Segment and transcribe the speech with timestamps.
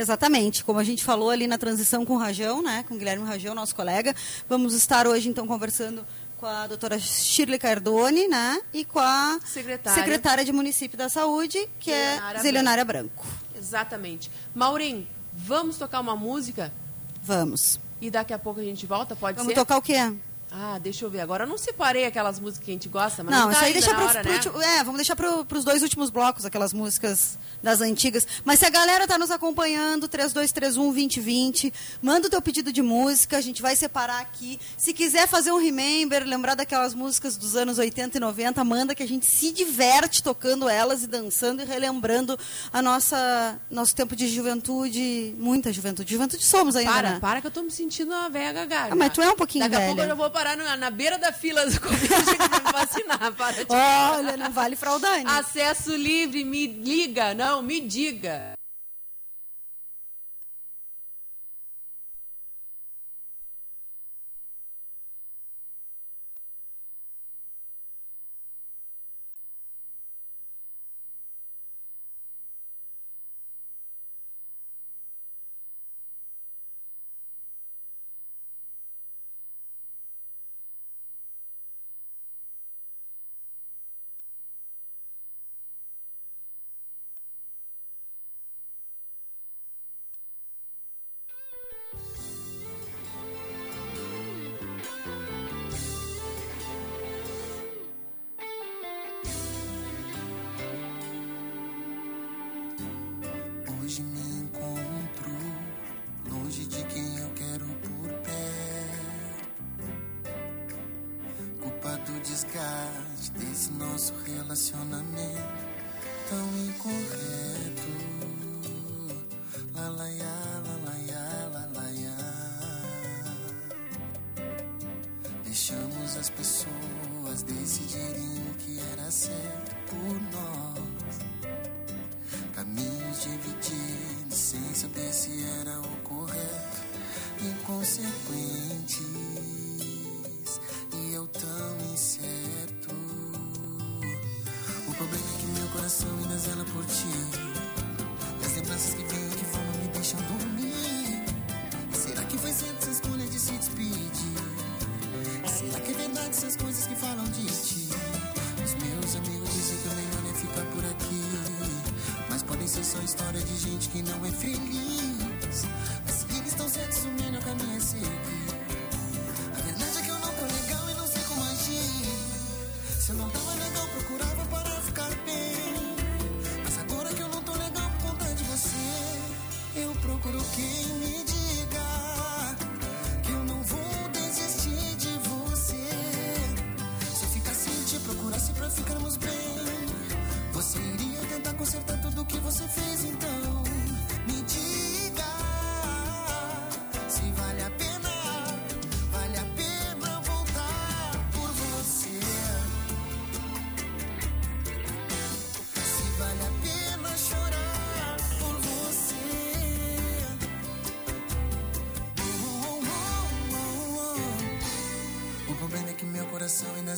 [0.00, 3.26] Exatamente, como a gente falou ali na transição com o Rajão, né, com o Guilherme
[3.26, 4.14] Rajão, nosso colega,
[4.48, 6.06] vamos estar hoje então conversando
[6.38, 10.02] com a doutora Shirley Cardone, né, e com a Secretária.
[10.02, 13.26] secretária de Município da Saúde, que Zelionária é Zelionária Branco.
[13.54, 14.30] Exatamente.
[14.54, 16.72] Maureen, vamos tocar uma música
[17.22, 17.78] Vamos.
[18.00, 19.58] e daqui a pouco a gente volta, pode Vamos ser?
[19.60, 19.98] tocar o quê?
[20.52, 21.20] Ah, deixa eu ver.
[21.20, 23.64] Agora eu não separei aquelas músicas que a gente gosta, mas não, Não, tá isso
[23.64, 24.76] aí deixa na pro, hora, pro né?
[24.76, 28.26] É, vamos deixar pro, pros dois últimos blocos, aquelas músicas das antigas.
[28.44, 33.40] Mas se a galera tá nos acompanhando, 3231-2020, manda o teu pedido de música, a
[33.40, 34.58] gente vai separar aqui.
[34.76, 39.02] Se quiser fazer um remember, lembrar daquelas músicas dos anos 80 e 90, manda que
[39.02, 42.38] a gente se diverte tocando elas e dançando e relembrando
[42.72, 46.12] a nossa nosso tempo de juventude, muita juventude.
[46.12, 47.18] Juventude somos ainda, Para, né?
[47.20, 48.92] para que eu tô me sentindo uma velha gaga.
[48.92, 50.04] Ah, mas tu é um pouquinho Daqui a pouco velha.
[50.06, 53.32] eu já vou parar na, na beira da fila do Covid pra me vacinar.
[53.36, 53.72] Para de...
[53.72, 55.38] Olha, não vale fraudar, né?
[55.38, 58.52] Acesso livre, me liga, não, me diga.
[112.22, 115.70] Desgaste desse nosso relacionamento
[116.28, 117.90] tão incorreto.
[119.74, 122.16] La la ya, la la ya, la la ya.
[125.44, 131.18] Deixamos as pessoas decidirem o que era certo por nós.
[132.54, 136.80] Caminhos divididos sem saber se era o correto.
[137.40, 138.69] Inconsequentes
[145.00, 147.08] problema é que meu coração ainda zela por ti.
[148.42, 151.24] E as lembranças que vêm que vão não me deixam dormir.
[151.90, 154.10] E será que foi certo essa escolha de se despedir?
[155.42, 157.88] E será que é verdade essas coisas que falam de ti?
[158.62, 161.22] Os meus amigos dizem que o melhor é ficar por aqui.
[162.28, 164.89] Mas podem ser só história de gente que não é feliz.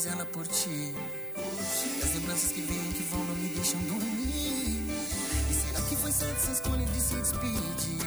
[0.03, 0.69] Zela por ti.
[1.37, 4.83] E as lembranças que vêm que vão não me deixam dormir.
[5.49, 8.02] E será que foi certa essa escolha de se despedir?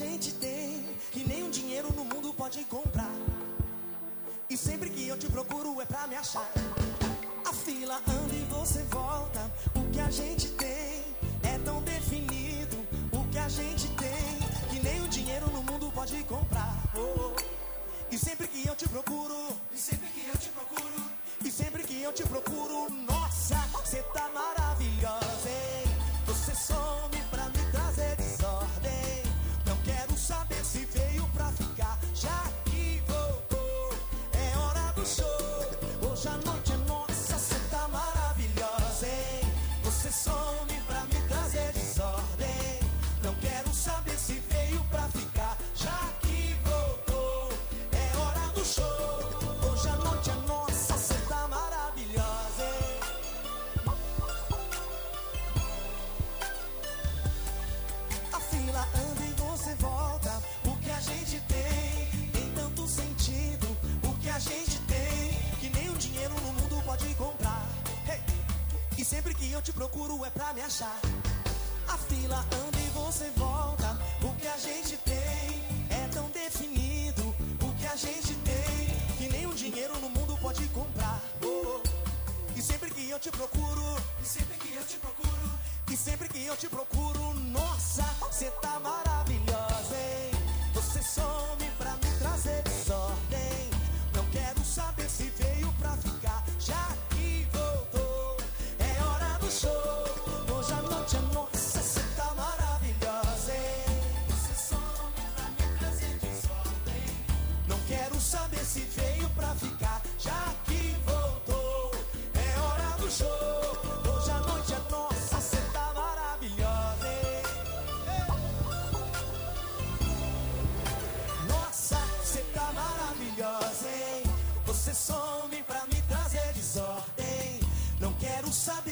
[0.00, 3.14] gente tem que nenhum dinheiro no mundo pode comprar.
[4.48, 6.50] E sempre que eu te procuro é pra me achar.
[7.44, 9.40] A fila anda e você volta.
[9.76, 11.04] O que a gente tem
[11.42, 12.78] é tão definido.
[13.12, 14.34] O que a gente tem
[14.70, 16.74] que nenhum dinheiro no mundo pode comprar.
[16.96, 17.36] Oh, oh.
[18.10, 19.36] E sempre que eu te procuro,
[19.70, 21.02] e sempre que eu te procuro,
[21.44, 22.69] e sempre que eu te procuro.
[69.80, 71.00] procuro é pra me achar.
[71.88, 72.69] A fila anda.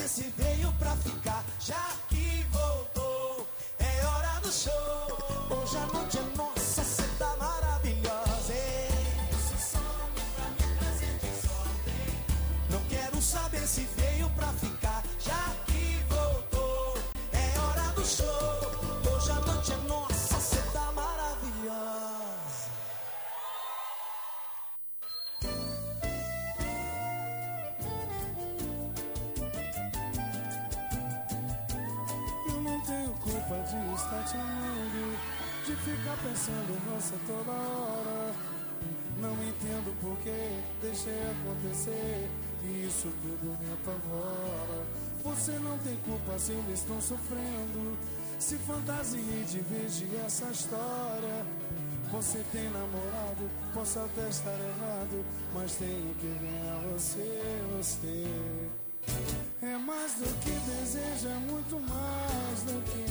[0.09, 0.48] se vê
[43.50, 44.85] me apavora.
[45.25, 47.97] Você não tem culpa se eu estou sofrendo.
[48.38, 51.45] Se fantasia e de essa história.
[52.11, 55.25] Você tem namorado, posso até estar errado,
[55.55, 57.43] mas tenho que ganhar você,
[57.76, 58.25] você.
[59.61, 63.08] É mais do que deseja, é muito mais do que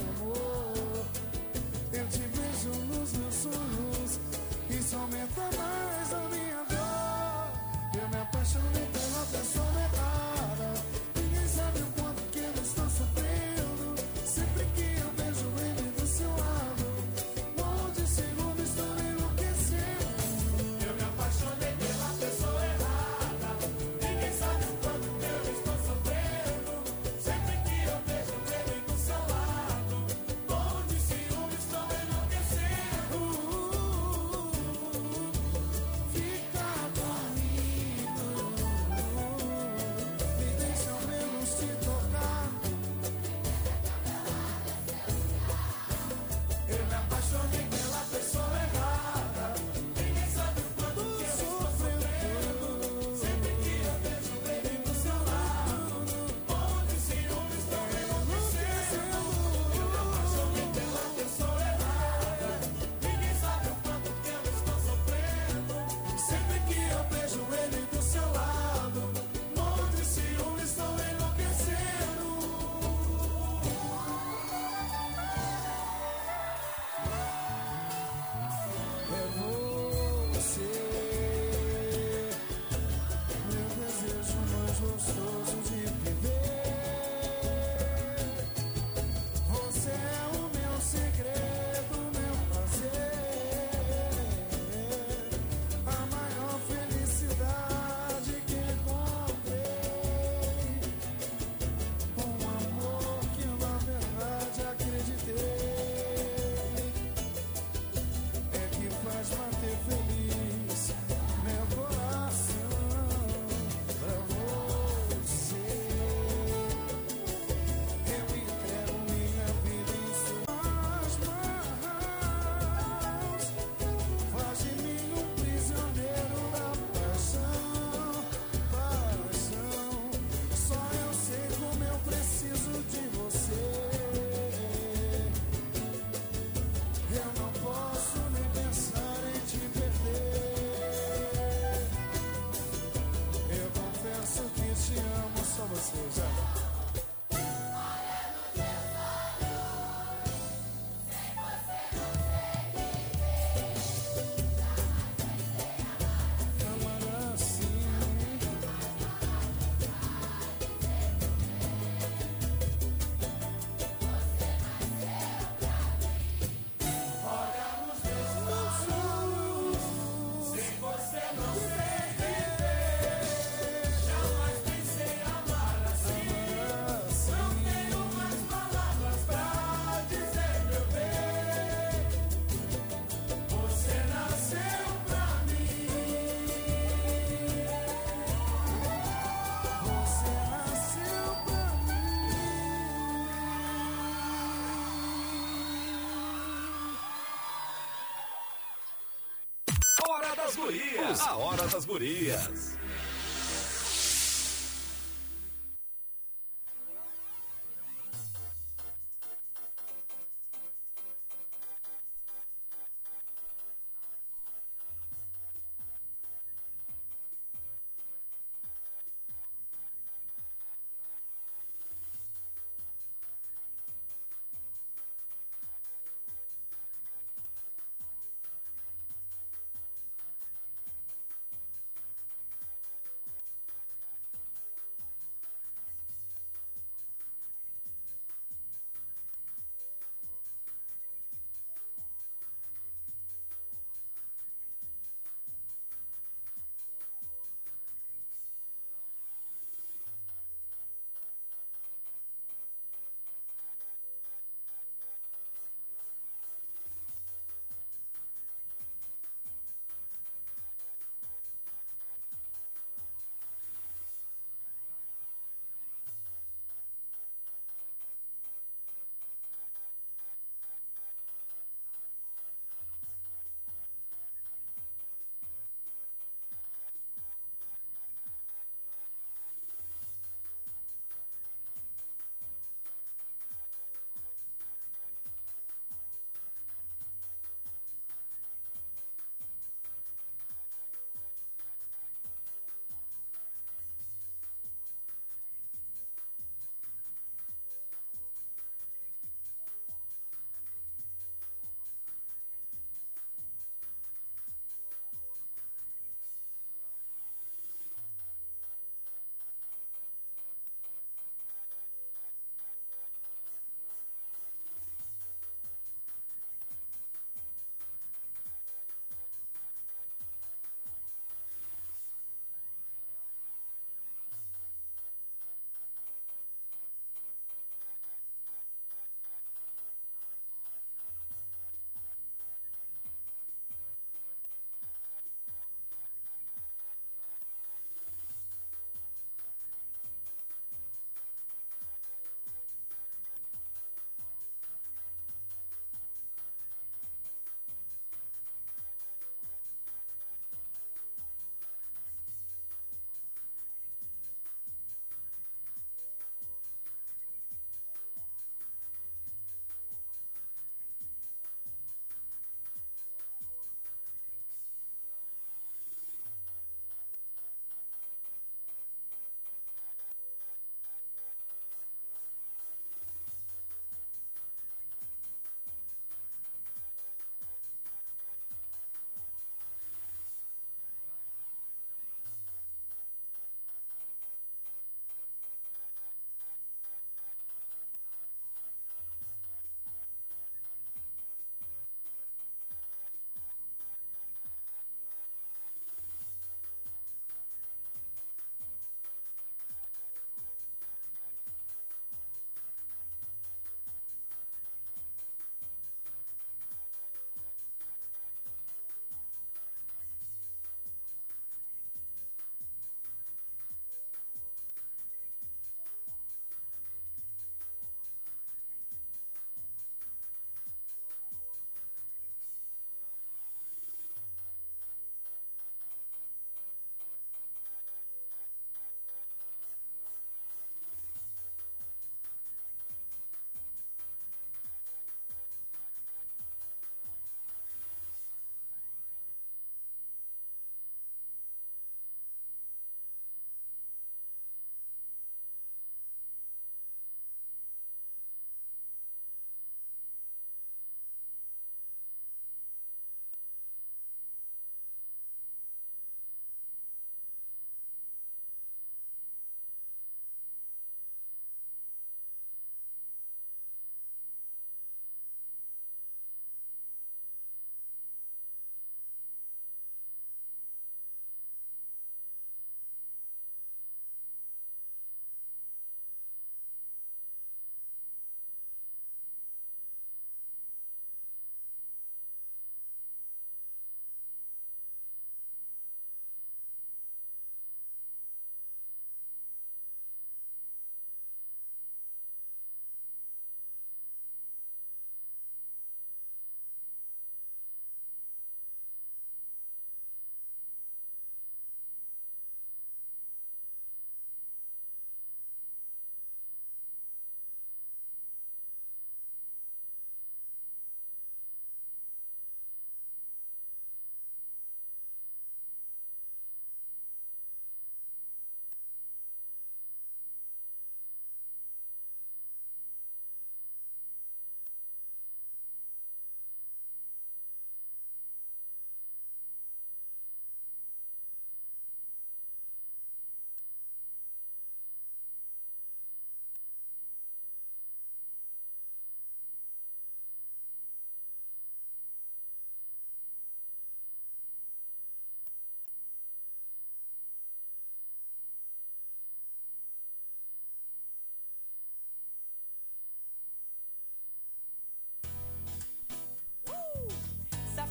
[200.47, 201.21] das Gurias.
[201.21, 202.77] A Hora das Gurias.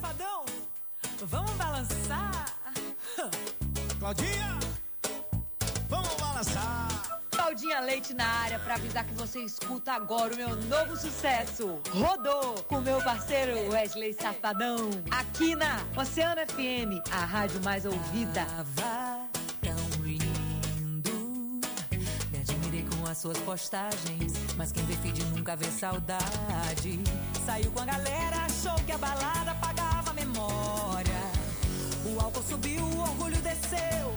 [0.06, 0.44] Safadão,
[1.22, 2.46] vamos balançar.
[3.98, 4.58] Claudinha,
[5.88, 7.20] vamos balançar.
[7.30, 11.80] Claudinha Leite na área pra avisar que você escuta agora o meu novo sucesso.
[11.90, 14.90] Rodou com meu parceiro Wesley Safadão.
[15.10, 18.44] Aqui na Oceano FM, a rádio mais ouvida.
[18.44, 19.28] Tava
[19.60, 21.60] tão lindo.
[22.30, 24.32] Me admirei com as suas postagens.
[24.56, 27.00] Mas quem vê feed nunca vê saudade.
[27.44, 29.85] Saiu com a galera, achou que a balada apagava a
[32.04, 34.14] O álcool subiu, o orgulho desceu.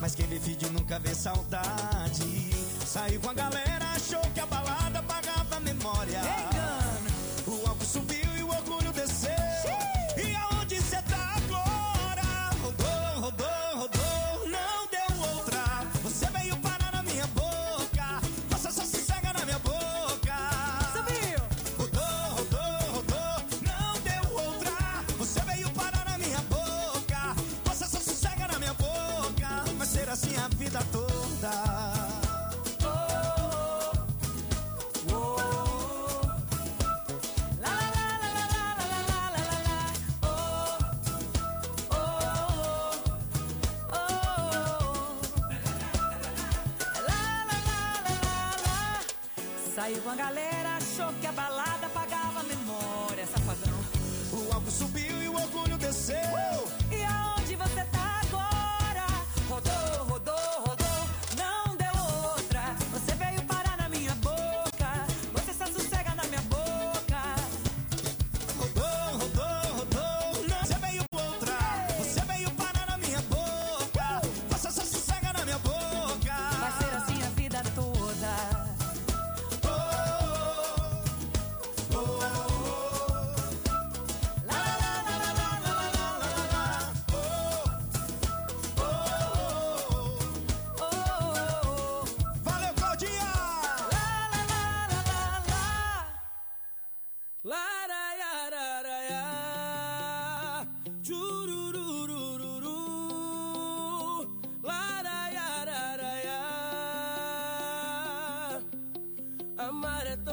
[0.00, 2.50] Mas quem vê vídeo nunca vê saudade.
[2.86, 6.57] Saiu com a galera, achou que a balada apagava a memória.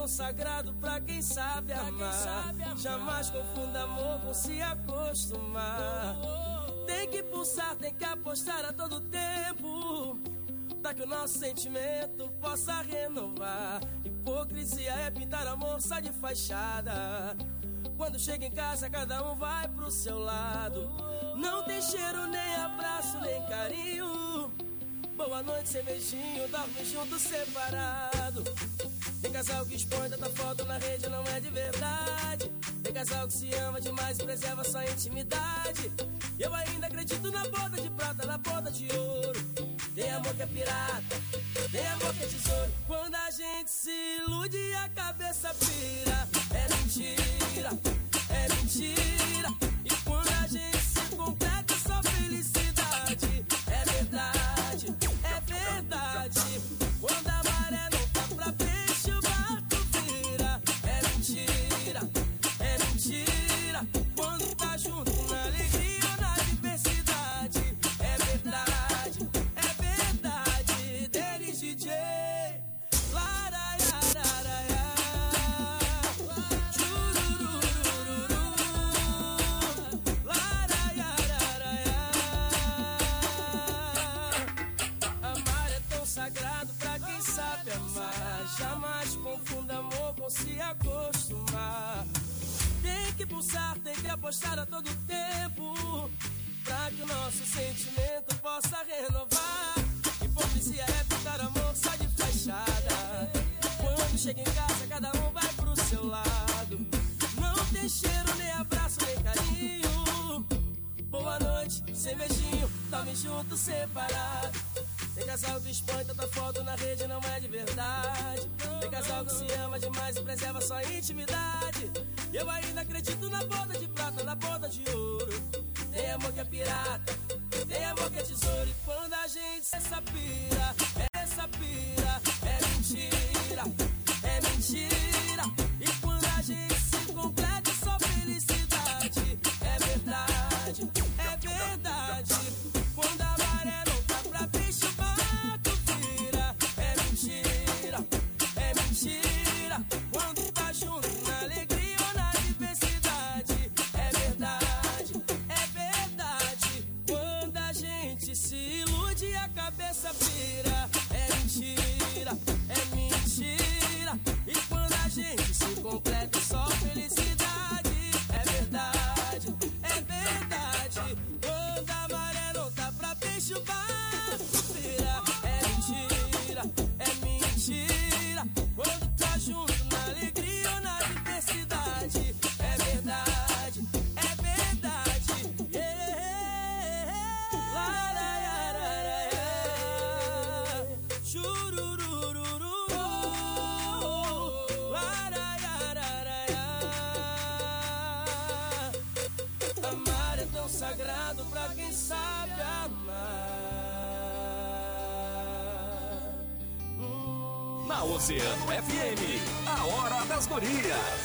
[0.06, 2.54] Tão sagrado pra quem sabe amar.
[2.78, 6.15] Jamais confunda amor com se acostumar.
[6.86, 10.20] Tem que pulsar, tem que apostar a todo tempo.
[10.80, 13.82] Pra que o nosso sentimento possa renovar.
[14.04, 17.36] Hipocrisia é pintar amor só de fachada.
[17.98, 20.88] Quando chega em casa, cada um vai pro seu lado.
[21.36, 24.52] Não tem cheiro, nem abraço, nem carinho.
[25.18, 28.44] Boa noite, sem beijinho, dorme junto, separado.
[29.45, 32.51] Casal que expõe tanta foto na rede, não é de verdade.
[32.81, 35.91] Tem casal que se ama demais e preserva sua intimidade.
[36.39, 39.39] Eu ainda acredito na boda de prata, na boda de ouro.
[39.93, 41.15] Tem amor que é pirata,
[41.71, 42.71] tem amor que é tesouro.
[42.88, 43.91] Quando a gente se
[44.25, 47.69] ilude a cabeça pira, é mentira,
[48.29, 49.75] é mentira.
[88.58, 92.06] Jamais confunda amor com se acostumar.
[92.82, 96.10] Tem que pulsar, tem que apostar a todo tempo.
[96.63, 99.76] Pra que o nosso sentimento possa renovar.
[100.24, 103.32] Hipocrisia é pintar amor só de fachada.
[103.78, 106.88] Quando chega em casa, cada um vai pro seu lado.
[107.39, 110.48] Não tem cheiro, nem abraço, nem carinho.
[111.10, 114.75] Boa noite, sem beijinho, tome junto, separado.
[115.15, 118.51] Tem casal que expõe tanta foto na rede, não é de verdade.
[118.82, 121.89] Tem casal que se ama demais e preserva sua intimidade.
[122.34, 125.41] Eu ainda acredito na boda de prata, na boda de ouro.
[125.93, 127.17] Tem amor que é pirata,
[127.65, 128.69] tem amor que é tesouro.
[128.69, 130.75] E quando a gente se essa pira,
[131.13, 133.63] essa pira é mentira,
[134.21, 135.05] é mentira.
[208.13, 211.25] Oceano FM, a hora das gurias.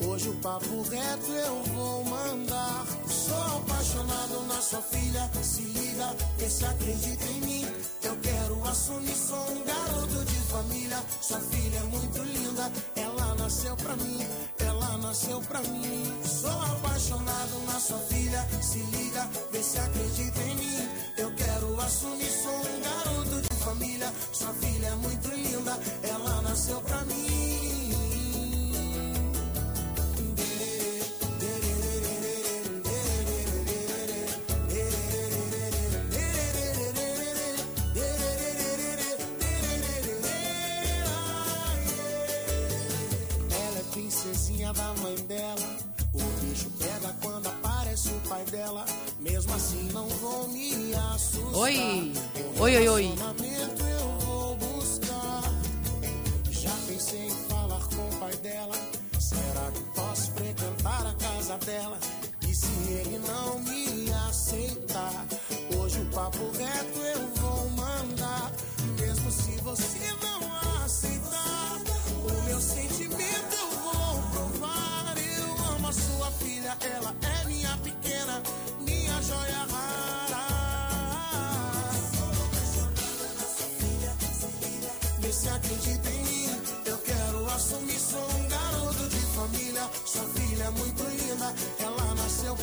[0.07, 2.87] Hoje o papo reto eu vou mandar.
[3.09, 5.31] Sou apaixonado na sua filha.
[5.43, 7.67] Se liga, vê se acredita em mim.
[8.03, 11.03] Eu quero assumir, sou um garoto de família.
[11.21, 14.27] Sua filha é muito linda, ela nasceu pra mim.
[14.59, 16.23] Ela nasceu pra mim.
[16.25, 18.47] Sou apaixonado na sua filha.
[18.61, 20.36] Se liga, vê se acredita
[24.07, 24.13] família.
[24.33, 27.27] Sua filha é muito linda, ela nasceu pra mim.
[43.51, 45.57] Ela é princesinha da mãe dela.
[46.13, 48.85] O bicho pega quando aparece o pai dela.
[49.21, 51.55] Mesmo assim, não vou me assustar.
[51.55, 52.13] Oi,
[52.59, 53.46] oi, oi, oi.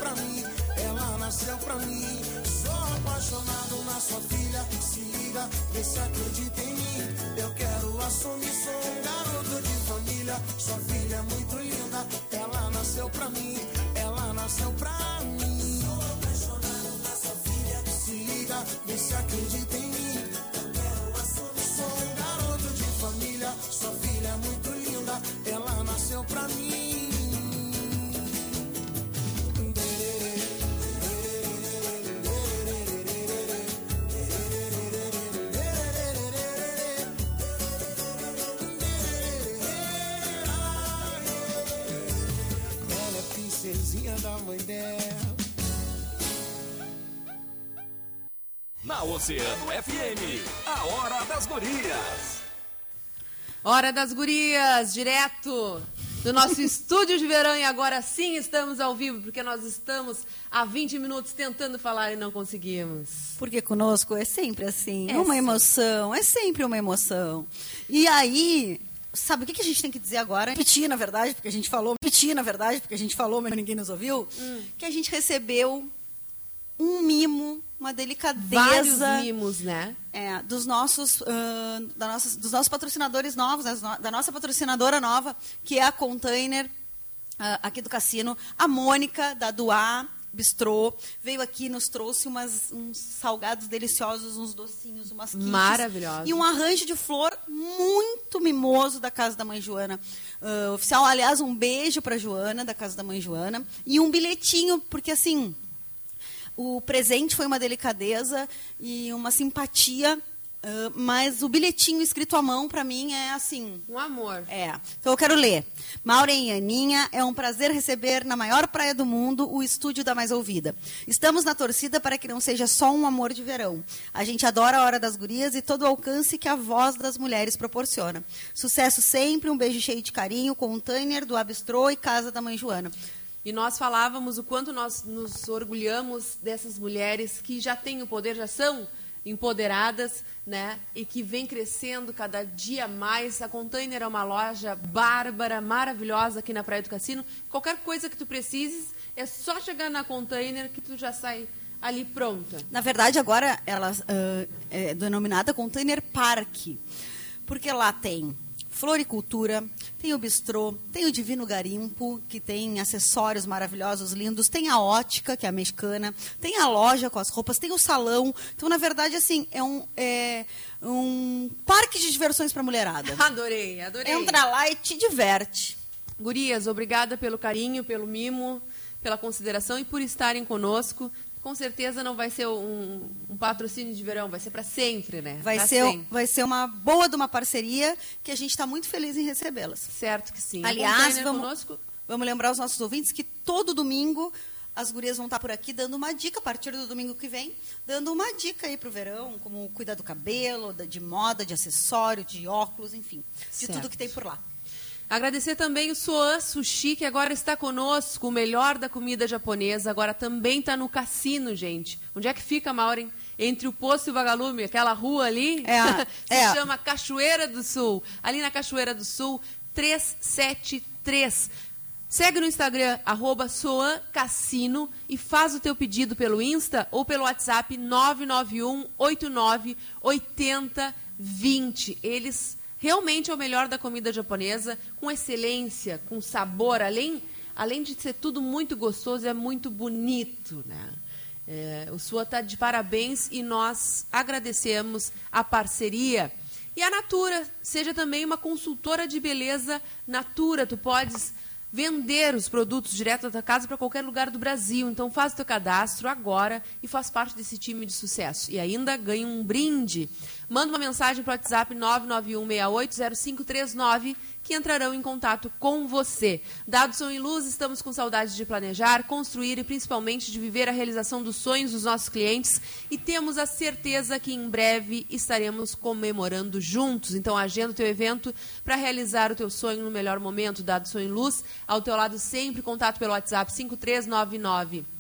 [0.04, 0.44] Pra mim,
[0.76, 2.06] ela nasceu pra mim.
[2.44, 6.98] Sou apaixonado na sua filha, se liga, vê se acredita em mim.
[7.38, 10.42] Eu quero assumir, sou um garoto de família.
[10.58, 13.58] Sua filha é muito linda, ela nasceu pra mim,
[13.96, 15.82] ela nasceu pra mim.
[15.82, 20.13] Sou apaixonado na sua filha, se liga, vê se acredita em mim.
[49.04, 52.40] Na Oceano FM, a hora das gurias.
[53.62, 55.82] Hora das gurias, direto
[56.24, 60.64] do nosso estúdio de verão e agora sim estamos ao vivo, porque nós estamos há
[60.64, 63.10] 20 minutos tentando falar e não conseguimos.
[63.38, 65.40] Porque conosco é sempre assim, É uma sim.
[65.40, 67.46] emoção, é sempre uma emoção.
[67.90, 68.80] E aí,
[69.12, 70.52] sabe o que que a gente tem que dizer agora?
[70.52, 73.52] Repetir, na verdade, porque a gente falou, repetir, na verdade, porque a gente falou, mas
[73.54, 74.62] ninguém nos ouviu, Hum.
[74.78, 75.90] que a gente recebeu
[76.80, 78.56] um mimo, uma delicadeza.
[79.00, 79.96] Vários mimos, né?
[80.12, 85.36] É, dos nossos, ah, da nossas- dos nossos patrocinadores novos, né, da nossa patrocinadora nova,
[85.64, 86.70] que é a Container,
[87.40, 92.72] ah, aqui do cassino, a Mônica, da Duá Bistrô, veio aqui e nos trouxe umas,
[92.72, 95.46] uns salgados deliciosos, uns docinhos, umas quiches.
[95.48, 96.28] Maravilhosos.
[96.28, 100.00] E um arranjo de flor muito mimoso da Casa da Mãe Joana.
[100.42, 103.64] Ah, oficial, aliás, um beijo para Joana, da Casa da Mãe Joana.
[103.86, 105.56] E um bilhetinho, porque assim,
[106.56, 108.48] o presente foi uma delicadeza
[108.80, 110.22] e uma simpatia,
[110.64, 113.82] ah, mas o bilhetinho escrito à mão, para mim, é assim.
[113.90, 114.44] Um amor.
[114.48, 114.74] É.
[115.00, 115.66] Então eu quero ler.
[116.04, 120.16] Maureen e Aninha, é um prazer receber na maior praia do mundo o estúdio da
[120.16, 120.74] Mais Ouvida.
[121.06, 123.84] Estamos na torcida para que não seja só um amor de verão.
[124.14, 127.18] A gente adora a Hora das Gurias e todo o alcance que a voz das
[127.18, 128.24] mulheres proporciona.
[128.54, 132.92] Sucesso sempre, um beijo cheio de carinho, container do Abistrô e Casa da Mãe Joana.
[133.46, 138.36] E nós falávamos o quanto nós nos orgulhamos dessas mulheres que já têm o poder,
[138.36, 138.88] já são
[139.26, 140.80] empoderadas, né?
[140.96, 143.42] E que vem crescendo cada dia mais.
[143.42, 147.26] A Container é uma loja bárbara, maravilhosa aqui na Praia do Cassino.
[147.50, 151.48] Qualquer coisa que tu precises, é só chegar na Container que tu já sai
[151.82, 152.62] ali pronta.
[152.72, 156.78] Na verdade, agora ela ah, é denominada Container Park,
[157.46, 158.36] porque lá tem
[158.74, 159.64] floricultura,
[160.00, 165.38] tem o bistrô, tem o Divino Garimpo, que tem acessórios maravilhosos, lindos, tem a ótica,
[165.38, 168.34] que é a mexicana, tem a loja com as roupas, tem o salão.
[168.56, 170.46] Então, na verdade, assim, é um, é
[170.82, 173.14] um parque de diversões para mulherada.
[173.24, 174.12] Adorei, adorei.
[174.12, 175.78] Entra lá e te diverte.
[176.20, 178.62] Gurias, obrigada pelo carinho, pelo mimo,
[179.02, 181.12] pela consideração e por estarem conosco.
[181.44, 185.40] Com certeza não vai ser um, um patrocínio de verão, vai ser para sempre, né?
[185.44, 186.08] Vai Pra ser, sempre.
[186.10, 189.80] vai ser uma boa de uma parceria que a gente está muito feliz em recebê-las.
[189.80, 190.64] Certo que sim.
[190.64, 191.80] Aliás, Container vamos, conosco.
[192.08, 194.32] vamos lembrar os nossos ouvintes que todo domingo
[194.76, 197.54] as gurias vão estar por aqui dando uma dica, a partir do domingo que vem,
[197.86, 202.24] dando uma dica aí para o verão, como cuidar do cabelo, de moda, de acessório,
[202.26, 203.74] de óculos, enfim, de Certo.
[203.74, 204.40] tudo que tem por lá.
[205.16, 209.92] Agradecer também o Soan Sushi, que agora está conosco, o melhor da comida japonesa.
[209.92, 212.00] Agora também está no cassino, gente.
[212.16, 213.12] Onde é que fica, Maureen?
[213.38, 217.48] Entre o Poço e o Vagalume, aquela rua ali, É a- se é chama Cachoeira
[217.48, 218.02] do Sul.
[218.24, 219.40] Ali na Cachoeira do Sul,
[219.76, 221.50] 373.
[222.10, 227.24] Segue no Instagram, arroba Soan Cassino e faz o teu pedido pelo Insta ou pelo
[227.24, 232.00] WhatsApp 991 89 80 20.
[232.02, 237.24] Eles realmente é o melhor da comida japonesa, com excelência, com sabor, além,
[237.56, 240.94] além de ser tudo muito gostoso, é muito bonito, né?
[241.48, 246.30] É, o Sua está de parabéns e nós agradecemos a parceria.
[246.76, 250.68] E a Natura, seja também uma consultora de beleza Natura.
[250.68, 251.34] Tu podes
[251.74, 254.88] vender os produtos direto da tua casa para qualquer lugar do Brasil.
[254.88, 258.52] Então faz o teu cadastro agora e faz parte desse time de sucesso.
[258.52, 260.08] E ainda ganha um brinde.
[260.48, 266.42] Manda uma mensagem para o WhatsApp 991680539 que entrarão em contato com você.
[266.68, 270.72] Dados são em luz, estamos com saudade de planejar, construir e principalmente de viver a
[270.72, 276.60] realização dos sonhos dos nossos clientes e temos a certeza que em breve estaremos comemorando
[276.60, 277.16] juntos.
[277.16, 278.34] Então agenda o teu evento
[278.64, 280.62] para realizar o teu sonho no melhor momento.
[280.62, 284.93] Dados são em luz, ao teu lado sempre, contato pelo WhatsApp 5399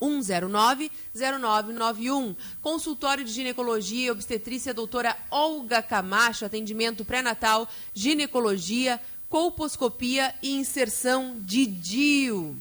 [0.00, 2.36] 109-0991.
[2.62, 11.66] Consultório de Ginecologia e Obstetrícia, doutora Olga Camacho, atendimento pré-natal, ginecologia, colposcopia e inserção de
[11.66, 12.56] DIU.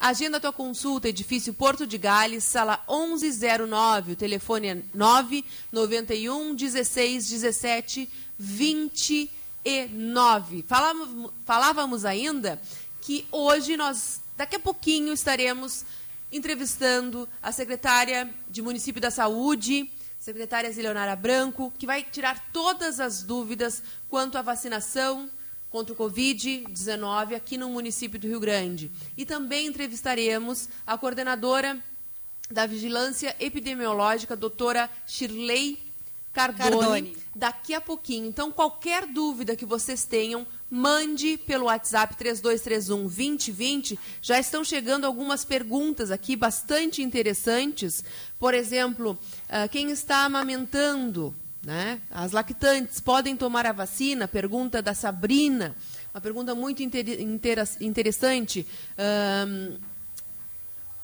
[0.00, 4.12] Agenda tua consulta, edifício Porto de Gales, sala 1109.
[4.12, 10.64] O telefone é 991 16 17 29.
[10.68, 12.62] Falávamos, falávamos ainda
[13.00, 15.84] que hoje nós, daqui a pouquinho, estaremos
[16.30, 23.22] entrevistando a secretária de Município da Saúde, secretária Zilionara Branco, que vai tirar todas as
[23.22, 25.30] dúvidas quanto à vacinação
[25.70, 28.90] contra o Covid-19 aqui no município do Rio Grande.
[29.16, 31.82] E também entrevistaremos a coordenadora
[32.50, 35.78] da Vigilância Epidemiológica, doutora Shirley
[36.32, 37.16] Cardone, Cardone.
[37.34, 38.26] daqui a pouquinho.
[38.26, 43.98] Então, qualquer dúvida que vocês tenham, mande pelo WhatsApp 3231 2020.
[44.20, 48.04] Já estão chegando algumas perguntas aqui bastante interessantes.
[48.38, 52.00] Por exemplo, ah, quem está amamentando, né?
[52.10, 54.28] As lactantes podem tomar a vacina?
[54.28, 55.74] Pergunta da Sabrina.
[56.14, 58.66] Uma pergunta muito interessante.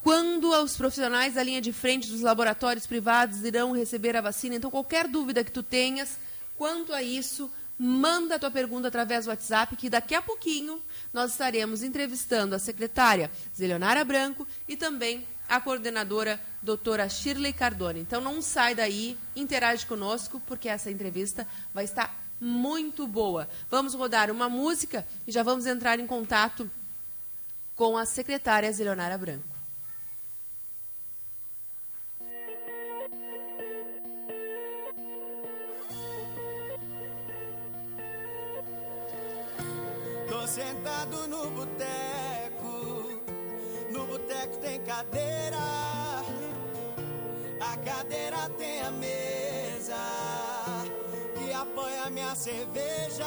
[0.02, 4.54] Quando os profissionais da linha de frente dos laboratórios privados irão receber a vacina?
[4.54, 6.18] Então, qualquer dúvida que tu tenhas
[6.58, 10.80] quanto a isso, manda a tua pergunta através do WhatsApp, que daqui a pouquinho
[11.12, 18.00] nós estaremos entrevistando a secretária Zelionara Branco e também a coordenadora doutora Shirley Cardone.
[18.00, 23.48] Então, não sai daí, interage conosco, porque essa entrevista vai estar muito boa.
[23.70, 26.70] Vamos rodar uma música e já vamos entrar em contato
[27.76, 29.53] com a secretária Zelionara Branco.
[40.46, 43.20] Sentado no boteco,
[43.90, 45.58] no boteco tem cadeira,
[47.60, 49.96] a cadeira tem a mesa
[51.34, 53.24] que apoia minha cerveja.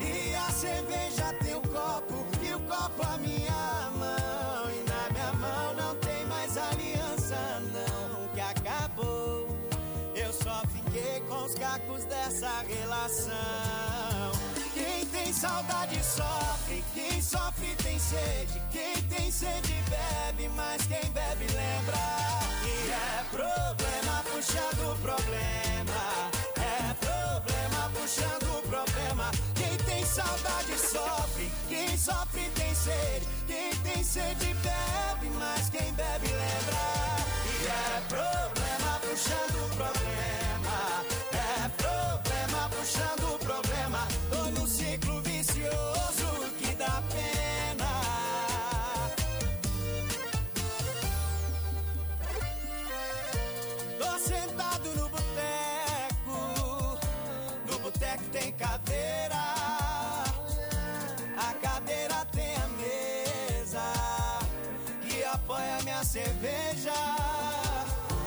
[0.00, 4.70] E a cerveja tem o copo e o copo a minha mão.
[4.70, 9.48] E na minha mão não tem mais aliança, não, que acabou.
[10.14, 13.67] Eu só fiquei com os cacos dessa relação.
[15.38, 18.60] Saudade sofre, quem sofre tem sede.
[18.72, 21.96] Quem tem sede bebe, mas quem bebe lembra.
[22.64, 26.30] E é problema puxando problema.
[26.56, 29.30] É problema puxando problema.
[29.54, 33.28] Quem tem saudade sofre, quem sofre tem sede.
[33.46, 36.82] Quem tem sede bebe, mas quem bebe lembra.
[37.46, 39.97] E é problema puxando problema.
[66.28, 66.92] Cerveja.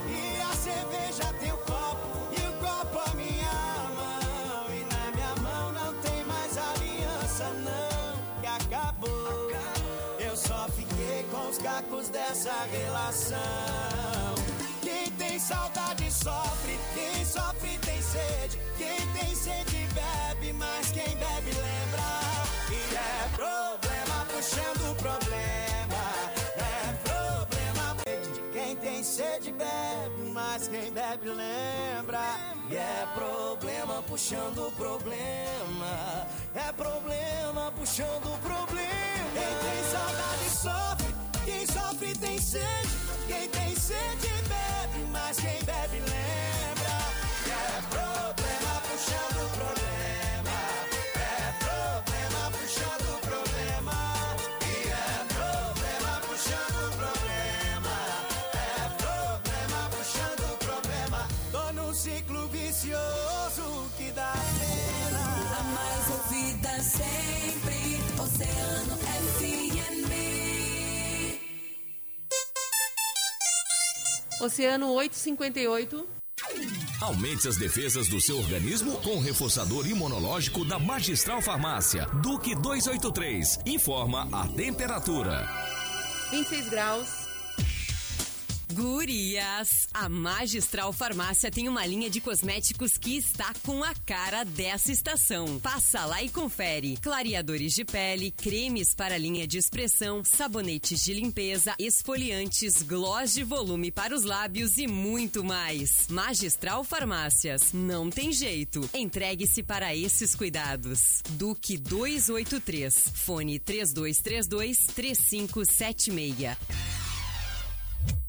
[0.07, 3.53] E a cerveja tem o copo e o copo a minha
[3.99, 4.65] mão.
[4.75, 9.51] E na minha mão não tem mais aliança, não, que acabou.
[10.19, 13.37] Eu só fiquei com os cacos dessa relação.
[14.81, 18.59] Quem tem saudade sofre, quem sofre tem sede.
[18.77, 21.70] Quem tem sede bebe, mas quem bebe lembra.
[29.21, 32.37] Sede bebe, mas quem bebe lembra.
[32.69, 36.27] E é problema puxando problema.
[36.55, 39.31] É problema puxando problema.
[39.33, 41.15] Quem tem saudade sofre,
[41.45, 42.89] quem sofre tem sede.
[43.27, 46.60] Quem tem sede bebe, mas quem bebe lembra.
[74.41, 76.07] Oceano 858.
[76.99, 82.07] Aumente as defesas do seu organismo com o reforçador imunológico da Magistral Farmácia.
[82.23, 83.59] Duque 283.
[83.67, 85.47] Informa a temperatura.
[86.31, 87.20] 26 graus.
[88.73, 89.87] Gurias!
[89.93, 95.59] A Magistral Farmácia tem uma linha de cosméticos que está com a cara dessa estação.
[95.59, 96.97] Passa lá e confere.
[96.97, 103.91] Clareadores de pele, cremes para linha de expressão, sabonetes de limpeza, esfoliantes, gloss de volume
[103.91, 106.07] para os lábios e muito mais.
[106.09, 107.73] Magistral Farmácias.
[107.73, 108.89] Não tem jeito.
[108.93, 111.21] Entregue-se para esses cuidados.
[111.31, 112.93] Duque 283.
[113.15, 117.00] Fone 3232 3576.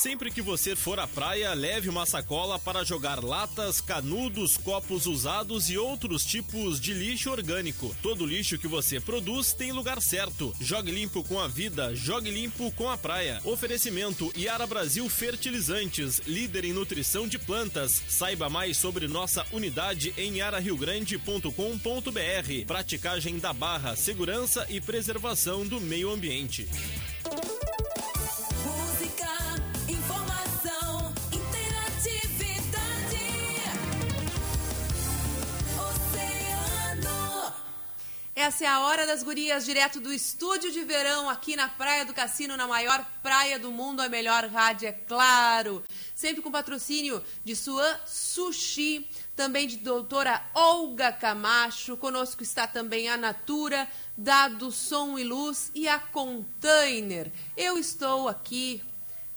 [0.00, 5.68] Sempre que você for à praia, leve uma sacola para jogar latas, canudos, copos usados
[5.68, 7.94] e outros tipos de lixo orgânico.
[8.02, 10.54] Todo lixo que você produz tem lugar certo.
[10.58, 13.42] Jogue limpo com a vida, jogue limpo com a praia.
[13.44, 18.02] Oferecimento Iara Brasil Fertilizantes, líder em nutrição de plantas.
[18.08, 22.66] Saiba mais sobre nossa unidade em iarariogrande.com.br.
[22.66, 26.66] Praticagem da barra, segurança e preservação do meio ambiente.
[38.40, 42.14] Essa é a Hora das Gurias, direto do estúdio de verão, aqui na Praia do
[42.14, 45.84] Cassino, na maior praia do mundo, a melhor rádio, é claro.
[46.14, 51.98] Sempre com patrocínio de Suan Sushi, também de doutora Olga Camacho.
[51.98, 53.86] Conosco está também a Natura,
[54.16, 57.30] Dado Som e Luz e a Container.
[57.54, 58.82] Eu estou aqui,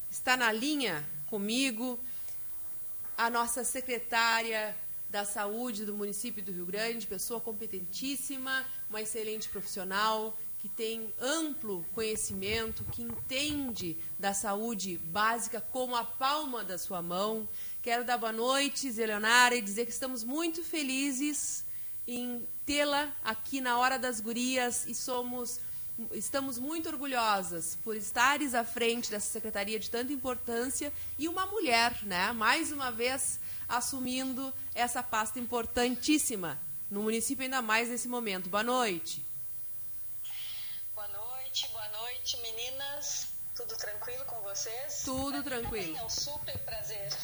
[0.10, 2.00] está na linha comigo
[3.18, 4.74] a nossa secretária
[5.14, 11.84] da Saúde do município do Rio Grande, pessoa competentíssima, uma excelente profissional, que tem amplo
[11.96, 17.50] conhecimento, que entende da saúde básica como a palma da sua mão.
[17.82, 21.66] Quero dar boa noite, Zé Leonara, e dizer que estamos muito felizes
[22.08, 25.60] em tê-la aqui na Hora das Gurias e somos
[26.12, 32.04] estamos muito orgulhosas por estares à frente dessa secretaria de tanta importância e uma mulher,
[32.04, 32.32] né?
[32.32, 36.60] Mais uma vez assumindo essa pasta importantíssima
[36.94, 38.50] no município ainda mais nesse momento.
[38.50, 39.26] Boa noite.
[40.94, 43.30] Boa noite, boa noite, meninas.
[43.56, 45.02] Tudo tranquilo com vocês?
[45.04, 45.86] Tudo Pra mim tranquilo.
[45.88, 47.10] também É um super prazer.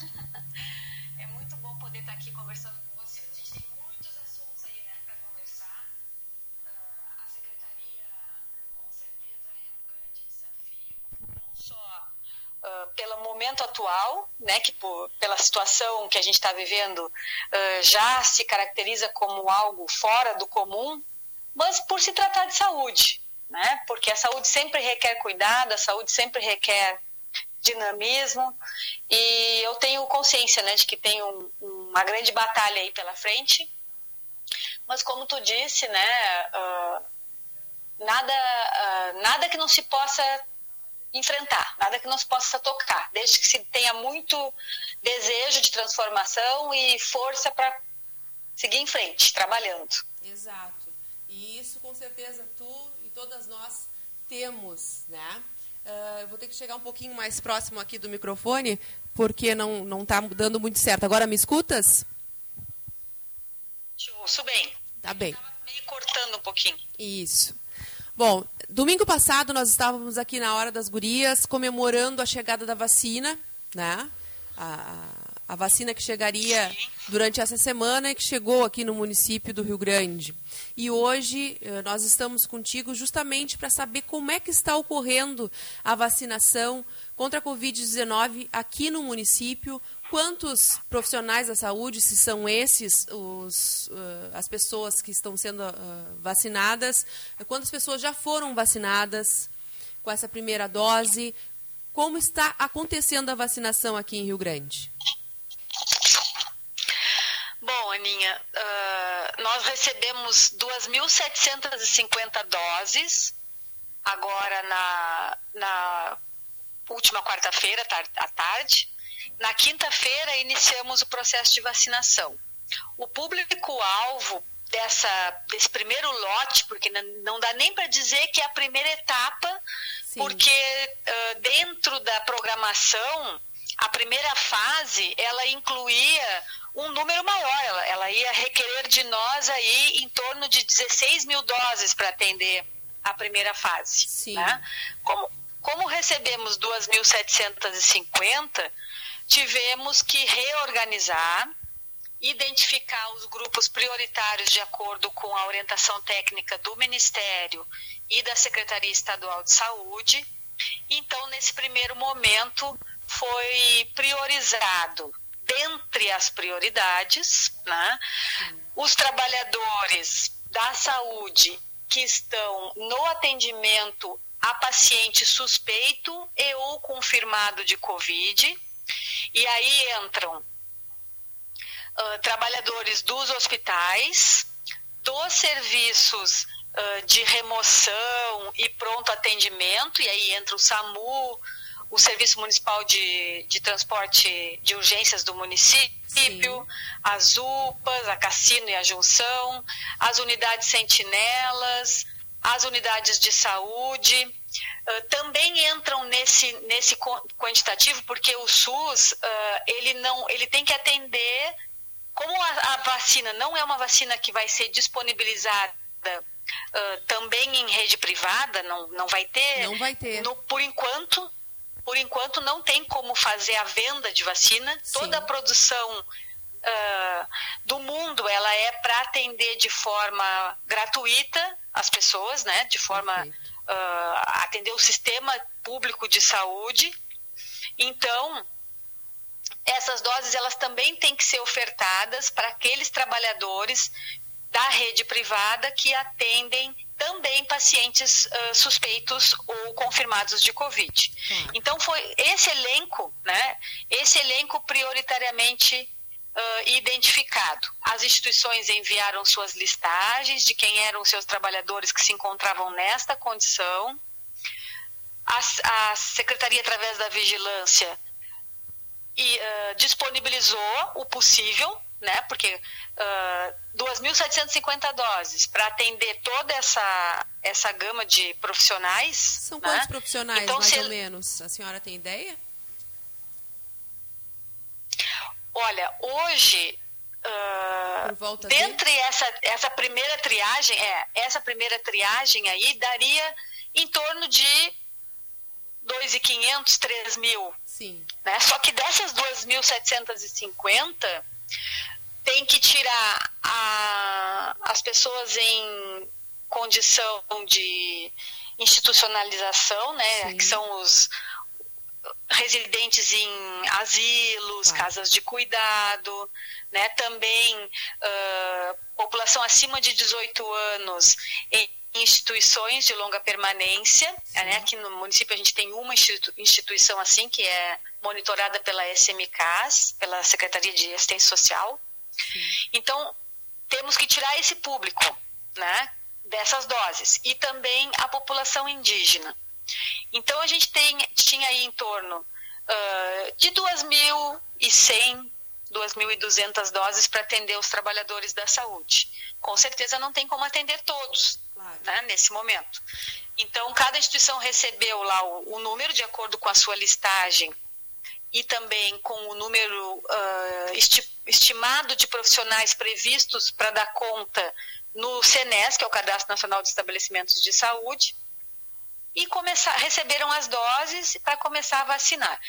[1.18, 2.89] É muito bom poder estar aqui conversando com
[12.62, 17.10] ah, pelo momento atual, né, que por, pela situação que a gente está vivendo
[17.52, 21.02] ah, já se caracteriza como algo fora do comum,
[21.54, 23.82] mas por se tratar de saúde, né?
[23.86, 27.00] Porque a saúde sempre requer cuidado, a saúde sempre requer
[27.60, 28.56] dinamismo
[29.08, 33.68] e eu tenho consciência, né, de que tem um- uma grande batalha aí pela frente.
[34.86, 37.02] Mas como tu disse, né, ah,
[37.98, 40.22] nada, nada que não se possa
[41.12, 44.54] enfrentar, nada que não se possa tocar, desde que se tenha muito
[45.02, 47.80] desejo de transformação e força para
[48.54, 49.90] seguir em frente, trabalhando.
[50.24, 50.88] Exato.
[51.28, 53.88] E isso com certeza tu e todas nós
[54.28, 55.42] temos, né?
[55.86, 58.78] Ah, eu vou ter que chegar um pouquinho mais próximo aqui do microfone,
[59.14, 61.04] porque não não está dando muito certo.
[61.04, 62.04] Agora me escutas?
[63.96, 64.76] Te ouço bem.
[65.02, 65.36] Tá bem.
[65.66, 66.78] Meio cortando um pouquinho.
[66.98, 67.58] Isso.
[68.16, 73.38] Bom, domingo passado nós estávamos aqui na Hora das Gurias comemorando a chegada da vacina,
[73.74, 74.08] né?
[74.56, 75.06] A,
[75.48, 76.70] a vacina que chegaria
[77.08, 80.32] durante essa semana e que chegou aqui no município do Rio Grande.
[80.76, 85.50] E hoje eh, nós estamos contigo justamente para saber como é que está ocorrendo
[85.82, 86.84] a vacinação
[87.16, 94.30] contra a Covid-19 aqui no município, quantos profissionais da saúde, se são esses os, eh,
[94.34, 95.74] as pessoas que estão sendo ah,
[96.18, 97.06] vacinadas,
[97.46, 99.48] quantas pessoas já foram vacinadas
[100.02, 101.32] com essa primeira dose,
[101.92, 104.92] como está acontecendo a vacinação aqui em Rio Grande?
[107.62, 113.32] Bom, Aninha, ah, nós recebemos 2.750 doses
[114.04, 116.18] agora na, na
[116.88, 117.86] última quarta-feira
[118.16, 118.89] à tarde
[119.38, 122.38] na quinta-feira iniciamos o processo de vacinação.
[122.96, 125.08] O público-alvo dessa,
[125.48, 126.88] desse primeiro lote, porque
[127.22, 129.60] não dá nem para dizer que é a primeira etapa,
[130.16, 130.50] porque
[131.06, 133.40] ah, dentro da programação,
[133.78, 136.44] a primeira fase, ela incluía
[136.74, 141.42] um número maior, ela, ela ia requerer de nós aí em torno de 16 mil
[141.42, 142.64] doses para atender
[143.02, 144.06] a primeira fase.
[144.34, 144.62] né?
[145.02, 148.70] Como, como recebemos 2.750,
[149.30, 151.48] tivemos que reorganizar,
[152.20, 157.64] identificar os grupos prioritários de acordo com a orientação técnica do Ministério
[158.10, 160.26] e da Secretaria Estadual de Saúde.
[160.90, 162.76] Então, nesse primeiro momento,
[163.06, 165.14] foi priorizado,
[165.44, 167.98] dentre as prioridades, né,
[168.74, 171.56] os trabalhadores da saúde
[171.88, 178.69] que estão no atendimento a paciente suspeito e ou confirmado de Covid.
[179.32, 180.44] E aí entram
[181.96, 184.46] ah, trabalhadores dos hospitais,
[185.02, 191.40] dos serviços ah, de remoção e pronto atendimento, e aí entra o SAMU,
[191.90, 196.66] o Serviço Municipal de, de Transporte de Urgências do município,
[197.02, 199.64] as UPAs, a Cassino e a Junção,
[199.98, 202.06] as unidades sentinelas,
[202.40, 204.39] as unidades de saúde.
[204.86, 206.96] Ah, também entram nesse, nesse
[207.38, 211.54] quantitativo, porque o SUS ah, ele não ele tem que atender
[212.14, 215.72] como a, a vacina não é uma vacina que vai ser disponibilizada
[216.04, 219.64] ah, também em rede privada, não, não vai ter.
[219.64, 220.22] Não vai ter.
[220.22, 221.30] No- por enquanto,
[221.84, 224.80] por enquanto não tem como fazer a venda de vacina.
[224.92, 226.04] Toda a produção
[227.64, 232.64] do mundo ela é para atender de forma gratuita as pessoas, né?
[232.64, 233.26] De forma
[233.70, 236.92] ah, atender o sistema público de saúde.
[237.78, 238.46] Então,
[239.64, 243.90] essas doses elas também têm que ser ofertadas para aqueles trabalhadores
[244.50, 251.12] da rede privada que atendem também pacientes ah, suspeitos ou confirmados de Covid.
[251.54, 253.58] Então foi esse elenco, né?
[253.88, 255.88] Esse elenco prioritariamente
[256.34, 257.68] ah, identificado.
[257.82, 263.98] As instituições enviaram suas listagens de quem eram seus trabalhadores que se encontravam nesta condição.
[265.26, 267.98] A, a secretaria, através da vigilância,
[269.16, 272.22] e ah, disponibilizou o possível, né?
[272.22, 272.60] Porque
[272.96, 279.16] ah, 2.750 doses para atender toda essa essa gama de profissionais.
[279.16, 279.68] São né?
[279.68, 281.40] quantos profissionais, Então, mais se- ou menos?
[281.40, 282.36] A senhora tem ideia?
[285.54, 286.78] Olha, hoje
[288.18, 293.34] volta dentre essa essa primeira triagem, é essa primeira triagem aí daria
[293.74, 294.72] em torno de
[295.86, 297.54] 2.500, 3 mil.
[297.66, 298.04] Sim.
[298.24, 298.38] Né?
[298.40, 301.24] Só que dessas 2.750,
[302.24, 306.08] tem que tirar a- as pessoas em
[306.48, 308.12] condição de
[308.58, 310.34] institucionalização, né?
[310.34, 311.08] que são os
[312.30, 316.30] residentes em asilos, casas de cuidado,
[316.70, 316.88] né?
[316.90, 317.70] também
[318.00, 321.16] ah, população acima de 18 anos
[321.50, 324.58] em instituições de longa permanência, né?
[324.58, 329.96] Aqui no município a gente tem uma institu- instituição assim que é monitorada pela SMCAS,
[329.98, 331.80] pela Secretaria de Assistência Social.
[332.72, 333.14] Então
[333.68, 335.18] temos que tirar esse público,
[335.56, 335.92] né?
[336.26, 339.36] Dessas doses e também a população indígena.
[340.12, 342.24] Então a gente tem, tinha aí em torno
[342.68, 345.30] ah, de 2.100,
[345.72, 349.08] 2.200 doses para atender os trabalhadores da saúde.
[349.40, 351.38] Com certeza não tem como atender todos
[351.84, 352.82] né, nesse momento.
[353.38, 357.52] Então cada instituição recebeu lá o, o número de acordo com a sua listagem
[358.32, 364.54] e também com o número ah, esti- estimado de profissionais previstos para dar conta
[364.94, 368.14] no CENES, que é o Cadastro Nacional de Estabelecimentos de Saúde,
[369.14, 372.40] e começar, receberam as doses para começar a vacinar.